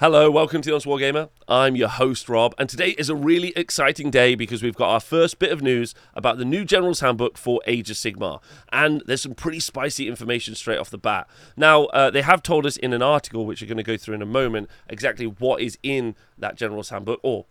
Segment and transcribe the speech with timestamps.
[0.00, 1.28] Hello, welcome to the Honest Wargamer.
[1.48, 5.00] I'm your host, Rob, and today is a really exciting day because we've got our
[5.00, 8.40] first bit of news about the new General's Handbook for Age of Sigmar.
[8.70, 11.26] And there's some pretty spicy information straight off the bat.
[11.56, 14.14] Now, uh, they have told us in an article, which we're going to go through
[14.14, 17.46] in a moment, exactly what is in that General's Handbook, or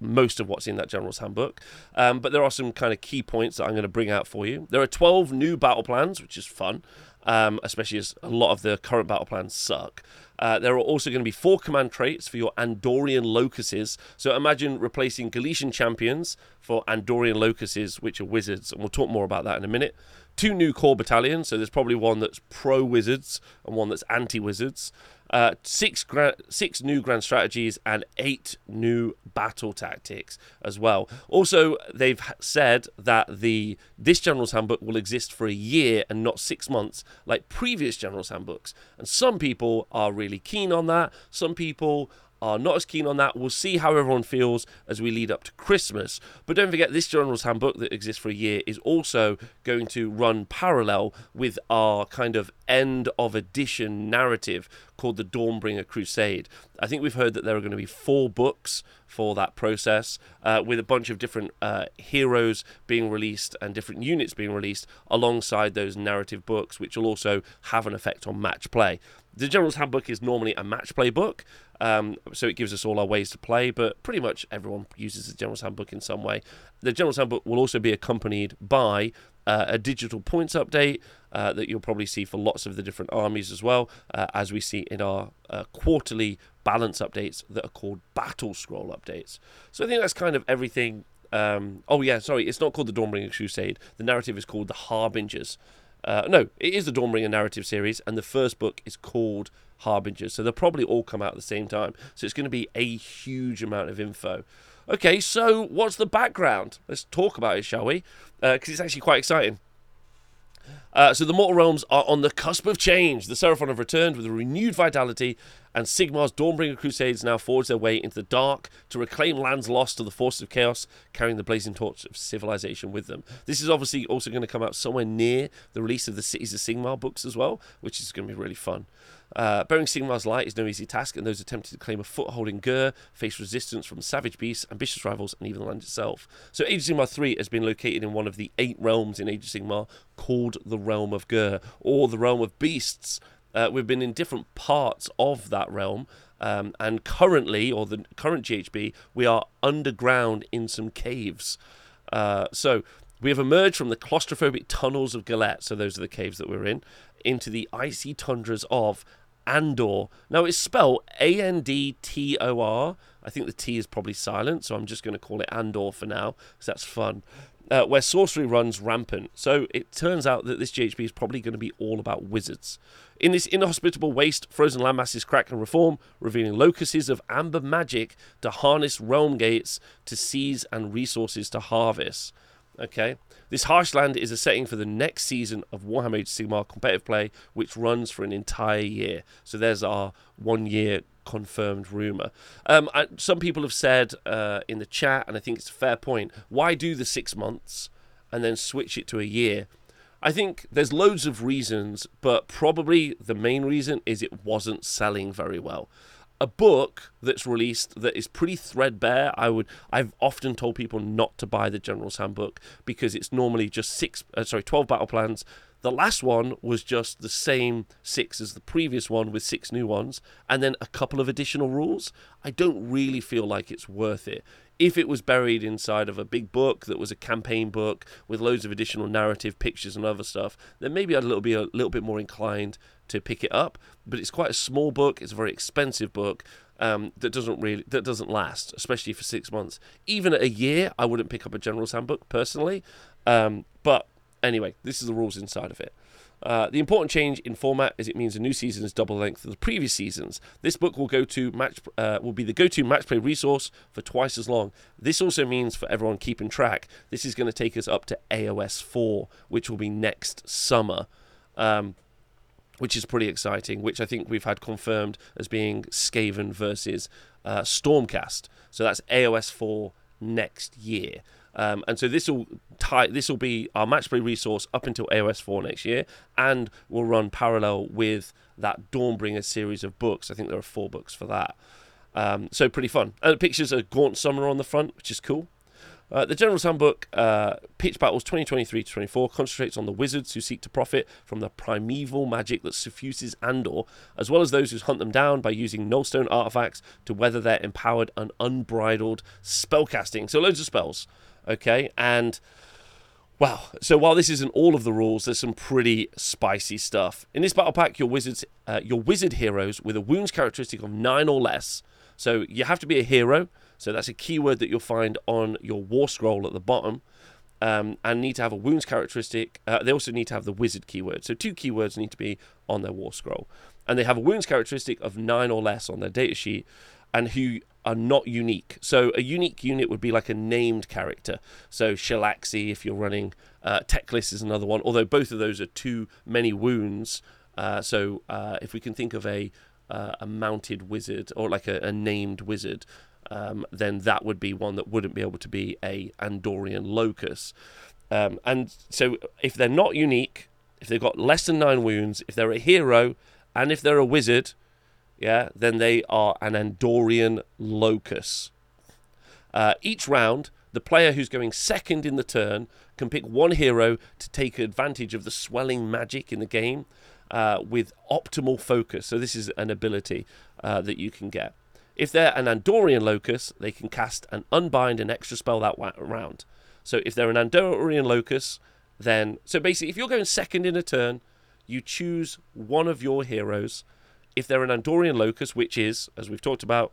[0.00, 1.60] most of what's in that General's Handbook.
[1.94, 4.26] Um, but there are some kind of key points that I'm going to bring out
[4.26, 4.66] for you.
[4.70, 6.82] There are 12 new battle plans, which is fun
[7.26, 10.02] um, especially as a lot of the current battle plans suck.
[10.38, 13.98] Uh, there are also going to be four command traits for your Andorian locuses.
[14.16, 19.24] So imagine replacing Galletian champions for Andorian locuses, which are wizards, and we'll talk more
[19.24, 19.96] about that in a minute.
[20.36, 24.38] Two new core battalions, so there's probably one that's pro wizards and one that's anti
[24.38, 24.92] wizards
[25.30, 31.08] uh, six gra- six new grand strategies and eight new battle tactics as well.
[31.28, 36.38] Also, they've said that the this general's handbook will exist for a year and not
[36.38, 38.74] six months like previous general's handbooks.
[38.98, 41.12] And some people are really keen on that.
[41.30, 43.36] Some people are not as keen on that.
[43.36, 46.20] We'll see how everyone feels as we lead up to Christmas.
[46.44, 50.10] But don't forget, this General's Handbook that exists for a year is also going to
[50.10, 56.48] run parallel with our kind of end of edition narrative called the Dawnbringer Crusade.
[56.80, 58.82] I think we've heard that there are going to be four books
[59.16, 64.02] for that process, uh, with a bunch of different uh, heroes being released and different
[64.02, 67.40] units being released alongside those narrative books, which will also
[67.72, 69.00] have an effect on match play.
[69.34, 71.46] The General's Handbook is normally a match play book,
[71.80, 75.28] um, so it gives us all our ways to play, but pretty much everyone uses
[75.28, 76.42] the General's Handbook in some way.
[76.80, 79.12] The General's Handbook will also be accompanied by
[79.46, 81.00] uh, a digital points update
[81.32, 84.52] uh, that you'll probably see for lots of the different armies as well, uh, as
[84.52, 89.38] we see in our uh, quarterly balance updates that are called Battle Scroll updates.
[89.70, 91.04] So I think that's kind of everything.
[91.32, 93.78] Um, oh, yeah, sorry, it's not called the Dawnbringer Crusade.
[93.96, 95.58] The narrative is called The Harbingers.
[96.04, 100.34] Uh, no, it is the Dawnbringer narrative series, and the first book is called Harbingers.
[100.34, 101.94] So they'll probably all come out at the same time.
[102.14, 104.44] So it's going to be a huge amount of info.
[104.88, 106.78] Okay, so what's the background?
[106.86, 108.04] Let's talk about it, shall we?
[108.40, 109.58] Because uh, it's actually quite exciting.
[110.92, 113.26] Uh, so the mortal realms are on the cusp of change.
[113.26, 115.36] The Seraphon have returned with a renewed vitality,
[115.74, 119.98] and Sigmar's Dawnbringer Crusades now forge their way into the dark to reclaim lands lost
[119.98, 123.24] to the forces of chaos, carrying the blazing torch of civilization with them.
[123.44, 126.54] This is obviously also going to come out somewhere near the release of the Cities
[126.54, 128.86] of Sigmar books as well, which is going to be really fun.
[129.36, 132.48] Uh, bearing Sigmar's light is no easy task, and those attempting to claim a foothold
[132.48, 136.26] in Ghur face resistance from savage beasts, ambitious rivals, and even the land itself.
[136.52, 139.28] So Age of Sigmar 3 has been located in one of the eight realms in
[139.28, 139.86] Age of Sigmar
[140.16, 143.20] called the Realm of Ghur, or the Realm of Beasts.
[143.54, 146.06] Uh, we've been in different parts of that realm,
[146.40, 151.58] um, and currently, or the current GHB, we are underground in some caves.
[152.10, 152.82] Uh, so
[153.20, 156.48] we have emerged from the claustrophobic tunnels of Gallet, so those are the caves that
[156.48, 156.82] we're in,
[157.24, 159.04] into the icy tundras of
[159.46, 160.06] Andor.
[160.28, 162.96] Now it's spelled A N D T O R.
[163.22, 165.90] I think the T is probably silent, so I'm just going to call it Andor
[165.92, 167.22] for now, because that's fun.
[167.68, 169.28] Uh, where sorcery runs rampant.
[169.34, 172.78] So it turns out that this GHB is probably going to be all about wizards.
[173.18, 178.50] In this inhospitable waste, frozen landmasses crack and reform, revealing locuses of amber magic to
[178.50, 182.32] harness realm gates to seize and resources to harvest.
[182.78, 183.16] Okay,
[183.48, 187.04] this harsh land is a setting for the next season of Warhammer Age Sigmar competitive
[187.04, 189.22] play, which runs for an entire year.
[189.44, 192.30] So there's our one year confirmed rumor.
[192.66, 195.74] Um, I, some people have said uh, in the chat, and I think it's a
[195.74, 196.32] fair point.
[196.48, 197.88] Why do the six months
[198.30, 199.68] and then switch it to a year?
[200.22, 205.32] I think there's loads of reasons, but probably the main reason is it wasn't selling
[205.32, 205.88] very well
[206.40, 209.32] a book that's released that is pretty threadbare.
[209.36, 213.68] I would I've often told people not to buy the General's Handbook because it's normally
[213.68, 215.44] just six uh, sorry 12 battle plans.
[215.82, 219.86] The last one was just the same six as the previous one with six new
[219.86, 222.12] ones and then a couple of additional rules.
[222.42, 224.42] I don't really feel like it's worth it.
[224.78, 228.40] If it was buried inside of a big book that was a campaign book with
[228.40, 231.68] loads of additional narrative pictures and other stuff, then maybe I'd a little, be a
[231.72, 233.78] little bit more inclined to pick it up.
[234.06, 235.20] But it's quite a small book.
[235.20, 236.44] It's a very expensive book
[236.78, 239.80] um, that doesn't really that doesn't last, especially for six months.
[240.06, 242.82] Even a year, I wouldn't pick up a General's Handbook personally.
[243.26, 244.08] Um, but
[244.42, 245.94] anyway, this is the rules inside of it.
[246.42, 249.44] Uh, the important change in format is it means a new season is double length
[249.44, 250.40] of the previous seasons.
[250.60, 254.02] This book will go to match uh, will be the go-to match play resource for
[254.02, 254.70] twice as long.
[254.98, 258.18] This also means for everyone keeping track, this is going to take us up to
[258.30, 261.06] AOS 4, which will be next summer.
[261.56, 261.94] Um,
[262.78, 267.08] which is pretty exciting, which I think we've had confirmed as being Skaven versus
[267.44, 268.48] uh, Stormcast.
[268.70, 271.20] So that's AOS 4 next year.
[271.54, 272.46] Um, and so this will
[272.78, 276.04] tie this will be our match play resource up until AOS 4 next year,
[276.36, 280.30] and will run parallel with that Dawnbringer series of books.
[280.30, 281.56] I think there are four books for that.
[282.14, 283.14] Um, so pretty fun.
[283.22, 285.48] And it pictures a Gaunt Summoner on the front, which is cool.
[286.10, 290.40] Uh, the General's Handbook, uh, Pitch Battles 2023 to 24, concentrates on the wizards who
[290.40, 293.82] seek to profit from the primeval magic that suffuses Andor,
[294.16, 297.60] as well as those who hunt them down by using Nullstone artifacts to weather their
[297.62, 300.30] empowered and unbridled spellcasting.
[300.30, 301.08] So loads of spells,
[301.48, 301.90] okay?
[301.98, 302.38] And
[303.38, 303.60] Wow.
[303.82, 307.26] So while this isn't all of the rules, there's some pretty spicy stuff.
[307.34, 310.90] In this battle pack, your wizards, uh, your wizard heroes with a wounds characteristic of
[310.90, 311.82] nine or less.
[312.16, 313.48] So you have to be a hero.
[313.78, 317.02] So that's a keyword that you'll find on your war scroll at the bottom.
[317.62, 319.62] Um, and need to have a wounds characteristic.
[319.66, 321.24] Uh, they also need to have the wizard keyword.
[321.24, 322.36] So two keywords need to be
[322.68, 323.48] on their war scroll.
[323.88, 326.64] And they have a wounds characteristic of nine or less on their datasheet
[327.14, 328.76] and who are not unique.
[328.82, 331.38] So a unique unit would be like a named character.
[331.70, 333.32] So Shalaxi, if you're running,
[333.62, 333.80] uh,
[334.12, 334.82] is another one.
[334.84, 337.22] Although both of those are too many wounds.
[337.56, 339.50] Uh, so uh, if we can think of a
[339.88, 342.84] uh, a mounted wizard or like a, a named wizard,
[343.30, 347.52] um, then that would be one that wouldn't be able to be a Andorian locus.
[348.10, 350.48] Um, and so if they're not unique,
[350.80, 353.16] if they've got less than nine wounds, if they're a hero,
[353.54, 354.52] and if they're a wizard,
[355.18, 358.50] yeah, then they are an Andorian locus.
[359.54, 362.68] Uh, each round, the player who's going second in the turn
[362.98, 366.84] can pick one hero to take advantage of the swelling magic in the game
[367.30, 369.06] uh, with optimal focus.
[369.06, 370.26] So, this is an ability
[370.62, 371.54] uh, that you can get.
[371.96, 376.44] If they're an Andorian locus, they can cast and unbind an extra spell that round.
[376.84, 378.60] So, if they're an Andorian locus,
[378.98, 379.38] then.
[379.44, 381.20] So, basically, if you're going second in a turn,
[381.66, 383.84] you choose one of your heroes
[384.36, 386.92] if they're an Andorian locus, which is, as we've talked about,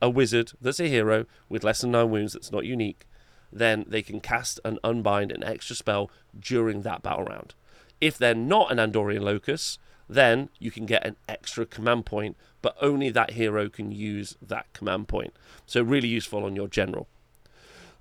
[0.00, 3.06] a wizard that's a hero with less than nine wounds that's not unique,
[3.52, 7.54] then they can cast and unbind an extra spell during that battle round.
[8.00, 9.78] If they're not an Andorian locus,
[10.10, 14.72] then you can get an extra command point, but only that hero can use that
[14.72, 15.32] command point.
[15.66, 17.08] So, really useful on your general.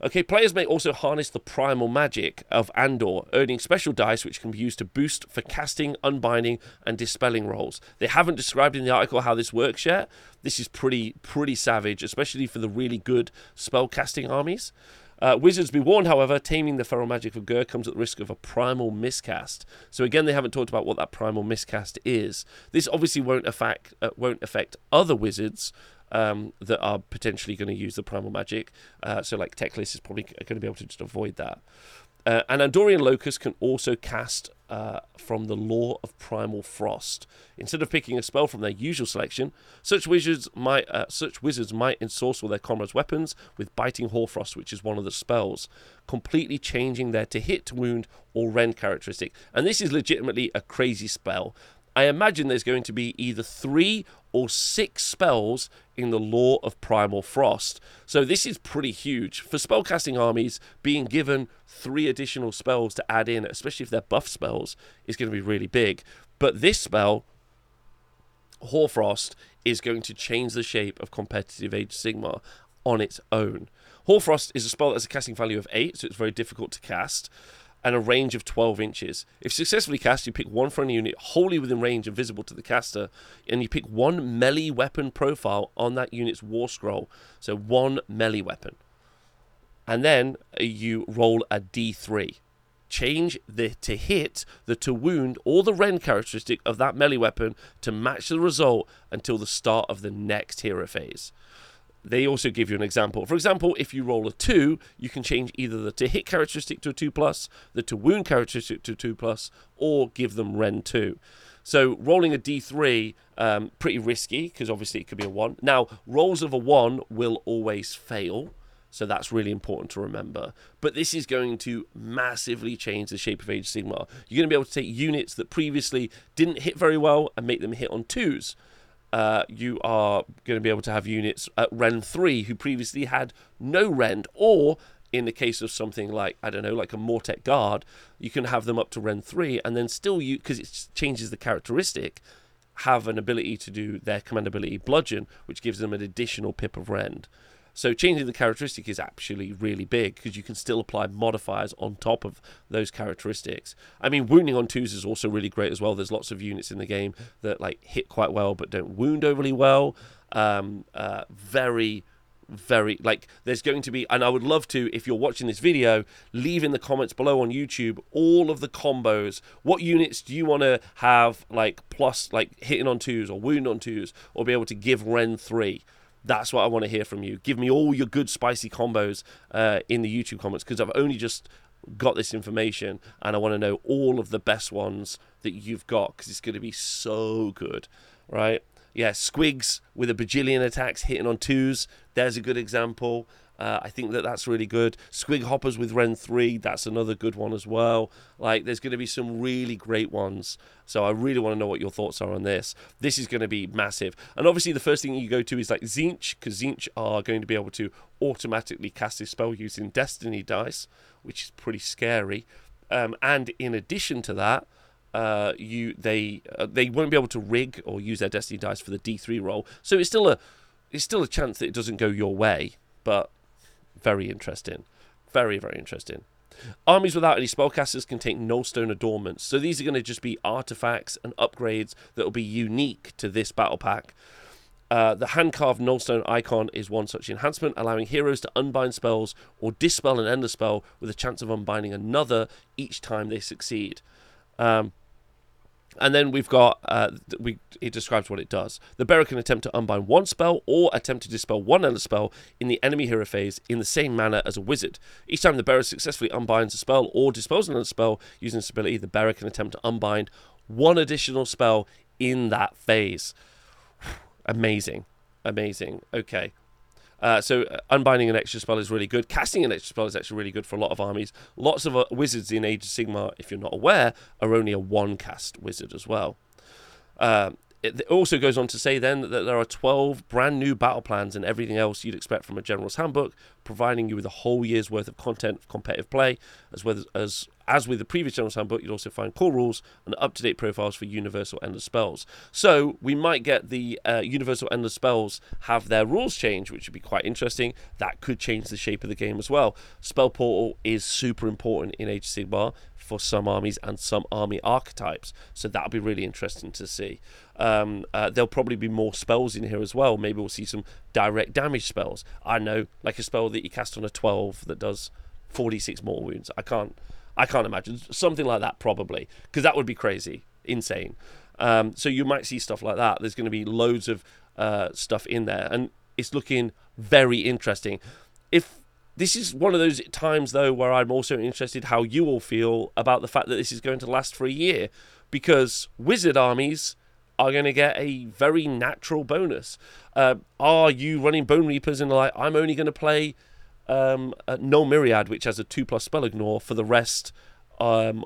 [0.02, 4.50] Okay, players may also harness the primal magic of Andor, earning special dice which can
[4.50, 6.58] be used to boost for casting, unbinding,
[6.88, 7.82] and dispelling rolls.
[7.98, 10.10] They haven't described in the article how this works yet.
[10.42, 14.72] This is pretty pretty savage, especially for the really good spell casting armies.
[15.22, 18.20] Uh, Wizards be warned, however, taming the feral magic of Ghur comes at the risk
[18.20, 19.66] of a primal miscast.
[19.92, 22.46] So again, they haven't talked about what that primal miscast is.
[22.72, 25.74] This obviously won't affect uh, won't affect other wizards,
[26.12, 28.72] um, that are potentially going to use the primal magic.
[29.04, 31.60] Uh, so, like Teclis is probably going to be able to just avoid that.
[32.26, 37.26] Uh, and Andorian Locus can also cast uh, from the Lore of Primal Frost.
[37.58, 39.52] Instead of picking a spell from their usual selection,
[39.82, 44.72] such wizards might uh, such wizards might ensorcel their comrades' weapons with Biting Hoarfrost, which
[44.72, 45.68] is one of the spells,
[46.08, 49.34] completely changing their to hit, wound, or rend characteristic.
[49.54, 51.56] And this is legitimately a crazy spell.
[52.00, 56.80] I imagine there's going to be either three or six spells in the Lore of
[56.80, 57.82] Primal Frost.
[58.06, 59.42] So this is pretty huge.
[59.42, 64.30] For spellcasting armies, being given three additional spells to add in, especially if they're buff
[64.30, 66.02] spells, is going to be really big.
[66.40, 67.26] But this spell,
[68.62, 69.36] Hoarfrost,
[69.66, 72.40] is going to change the shape of competitive Age Sigmar
[72.86, 73.68] on its own.
[74.06, 76.72] Hoarfrost is a spell that has a casting value of 8, so it's very difficult
[76.72, 77.30] to cast
[77.84, 79.26] and a range of 12 inches.
[79.42, 82.62] If successfully cast, you pick one friendly unit wholly within range and visible to the
[82.62, 83.10] caster,
[83.48, 87.10] and you pick one melee weapon profile on that unit's war scroll.
[87.40, 88.76] So one melee weapon.
[89.88, 92.40] And then you roll a d3.
[92.90, 97.56] Change the to hit, the to wound, or the rend characteristic of that melee weapon
[97.82, 101.32] to match the result until the start of the next hero phase
[102.04, 103.26] they also give you an example.
[103.26, 106.82] For example, if you roll a 2, you can change either the to hit characteristic
[106.82, 110.56] to a 2 plus, the to wound characteristic to a 2 plus, or give them
[110.56, 111.20] Rend 2.
[111.64, 115.58] So rolling a d3, um, pretty risky because obviously it could be a 1.
[115.62, 118.54] Now, rolls of a 1 will always fail.
[118.92, 120.54] So that's really important to remember.
[120.82, 124.08] But this is going to massively change the shape of Age Sigmar.
[124.28, 127.46] You're going to be able to take units that previously didn't hit very well and
[127.46, 128.56] make them hit on twos
[129.12, 133.06] uh, you are going to be able to have units at Rend 3 who previously
[133.06, 134.78] had no Rend, or
[135.12, 137.86] in the case of something like, I don't know, like a Mortek Guard,
[138.20, 141.32] you can have them up to Rend 3 and then still, you because it changes
[141.32, 142.22] the characteristic,
[142.84, 146.78] have an ability to do their command ability Bludgeon, which gives them an additional pip
[146.78, 147.28] of Rend.
[147.80, 151.96] So changing the characteristic is actually really big because you can still apply modifiers on
[151.96, 153.74] top of those characteristics.
[154.02, 155.96] I mean, wounding on twos is also really great as well.
[155.96, 159.24] There's lots of units in the game that like hit quite well but don't wound
[159.24, 159.96] overly well.
[160.34, 162.04] Um, uh, very
[162.50, 165.60] very like there's going to be and I would love to if you're watching this
[165.60, 170.34] video leave in the comments below on YouTube all of the combos what units do
[170.34, 174.44] you want to have like plus like hitting on twos or wound on twos or
[174.44, 175.84] be able to give Rend 3
[176.24, 179.24] that's what I want to hear from you give me all your good spicy combos
[179.52, 181.48] uh, in the YouTube comments because I've only just
[181.98, 185.88] got this information and I want to know all of the best ones that you've
[185.88, 187.88] got because it's going to be so good
[188.28, 191.88] right yeah, Squigs with a bajillion attacks hitting on twos.
[192.16, 193.28] There's a good example.
[193.60, 194.96] Uh, I think that that's really good.
[195.12, 198.10] Squig Hoppers with Rend 3, that's another good one as well.
[198.38, 200.58] Like, there's going to be some really great ones.
[200.86, 202.74] So, I really want to know what your thoughts are on this.
[203.02, 204.16] This is going to be massive.
[204.38, 207.42] And obviously, the first thing you go to is like Tzeentch, because Tzeentch are going
[207.42, 210.88] to be able to automatically cast this spell using Destiny dice,
[211.22, 212.46] which is pretty scary.
[212.90, 214.68] Um, and in addition to that,
[215.14, 218.80] uh, you they uh, they won't be able to rig or use their destiny dice
[218.80, 219.66] for the D3 roll.
[219.82, 220.38] So it's still a
[220.92, 222.74] it's still a chance that it doesn't go your way,
[223.04, 223.32] but
[224.02, 224.84] very interesting,
[225.32, 226.24] very very interesting.
[226.86, 229.44] Armies without any spellcasters can take nullstone adornments.
[229.44, 233.30] So these are going to just be artifacts and upgrades that will be unique to
[233.30, 234.14] this battle pack.
[234.92, 239.36] Uh, the hand carved nullstone icon is one such enhancement, allowing heroes to unbind spells
[239.60, 244.02] or dispel an ender spell with a chance of unbinding another each time they succeed.
[244.58, 244.92] Um,
[245.98, 248.80] and then we've got uh, we it describes what it does.
[248.98, 252.32] The bearer can attempt to unbind one spell or attempt to dispel one ender spell
[252.60, 255.00] in the enemy hero phase in the same manner as a wizard.
[255.28, 258.98] Each time the bearer successfully unbinds a spell or dispels an spell using this ability,
[258.98, 260.30] the bearer can attempt to unbind
[260.68, 261.88] one additional spell
[262.20, 263.34] in that phase.
[264.46, 265.06] amazing,
[265.44, 266.02] amazing.
[266.14, 266.52] Okay,
[267.22, 269.28] uh, so uh, unbinding an extra spell is really good.
[269.30, 271.34] Casting an extra spell is actually really good for a lot of armies.
[271.56, 274.80] Lots of uh, wizards in Age of Sigmar, if you're not aware, are only a
[274.80, 276.38] one cast wizard as well.
[277.20, 281.02] Uh, it also goes on to say then that there are 12 brand new battle
[281.02, 283.34] plans and everything else you'd expect from a general's handbook,
[283.64, 286.38] providing you with a whole year's worth of content for competitive play,
[286.74, 290.16] as well as as with the previous general's handbook, you'd also find core rules and
[290.18, 292.26] up-to-date profiles for universal endless spells.
[292.52, 296.94] So we might get the uh, universal endless spells have their rules change, which would
[296.94, 297.76] be quite interesting.
[298.00, 299.76] That could change the shape of the game as well.
[300.02, 302.74] Spell portal is super important in Age of Sigmar
[303.10, 305.34] for some armies and some army archetypes.
[305.56, 307.20] So that'll be really interesting to see.
[307.56, 310.16] Um, uh, there'll probably be more spells in here as well.
[310.16, 312.24] Maybe we'll see some direct damage spells.
[312.46, 315.10] I know, like a spell that you cast on a 12 that does
[315.48, 316.52] 46 more wounds.
[316.56, 316.96] I can't,
[317.36, 321.16] I can't imagine something like that probably because that would be crazy, insane.
[321.58, 323.18] Um, so you might see stuff like that.
[323.22, 324.24] There's going to be loads of
[324.56, 328.00] uh, stuff in there, and it's looking very interesting.
[328.52, 328.80] If
[329.20, 332.94] this is one of those times, though, where I'm also interested how you all feel
[332.96, 334.88] about the fact that this is going to last for a year,
[335.30, 336.96] because wizard armies
[337.38, 339.78] are going to get a very natural bonus.
[340.16, 343.36] Uh, are you running Bone Reapers and like I'm only going to play
[343.90, 347.34] um, Null Myriad, which has a two plus spell ignore for the rest
[347.82, 348.24] um,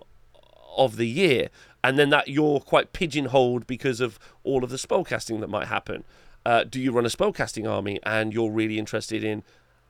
[0.77, 1.49] of the year,
[1.83, 6.03] and then that you're quite pigeonholed because of all of the spellcasting that might happen.
[6.45, 9.43] Uh, do you run a spellcasting army and you're really interested in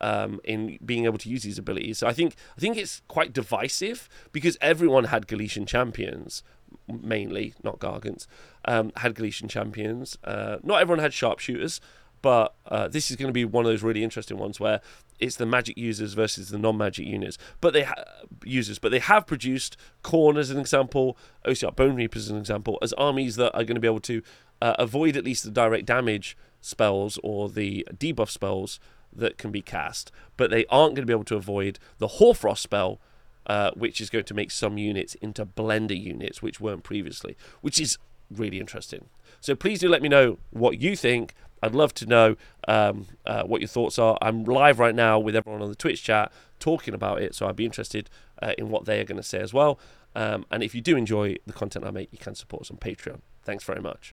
[0.03, 1.97] um, in being able to use these abilities.
[1.97, 6.43] So I think I think it's quite divisive because everyone had Galletian champions,
[6.87, 8.27] mainly not Gargants,
[8.65, 10.17] um, had Galletian champions.
[10.25, 11.79] Uh, not everyone had sharpshooters,
[12.21, 14.81] but uh, this is going to be one of those really interesting ones where
[15.19, 17.37] it's the magic users versus the non-magic units.
[17.61, 18.03] But they ha-
[18.43, 22.77] users, but they have produced Khorne as an example, OBR Bone Reapers as an example,
[22.81, 24.21] as armies that are going to be able to
[24.61, 28.81] uh, avoid at least the direct damage spells or the debuff spells
[29.15, 32.63] that can be cast, but they aren't going to be able to avoid the Hoarfrost
[32.63, 32.99] spell,
[33.47, 37.79] uh, which is going to make some units into blender units, which weren't previously, which
[37.79, 37.97] is
[38.29, 39.09] really interesting.
[39.39, 41.33] So please do let me know what you think.
[41.61, 42.35] I'd love to know
[42.67, 44.17] um, uh, what your thoughts are.
[44.21, 47.55] I'm live right now with everyone on the Twitch chat talking about it, so I'd
[47.55, 48.09] be interested
[48.41, 49.79] uh, in what they are going to say as well.
[50.15, 52.77] Um, and if you do enjoy the content I make, you can support us on
[52.77, 53.21] Patreon.
[53.43, 54.11] Thanks very much.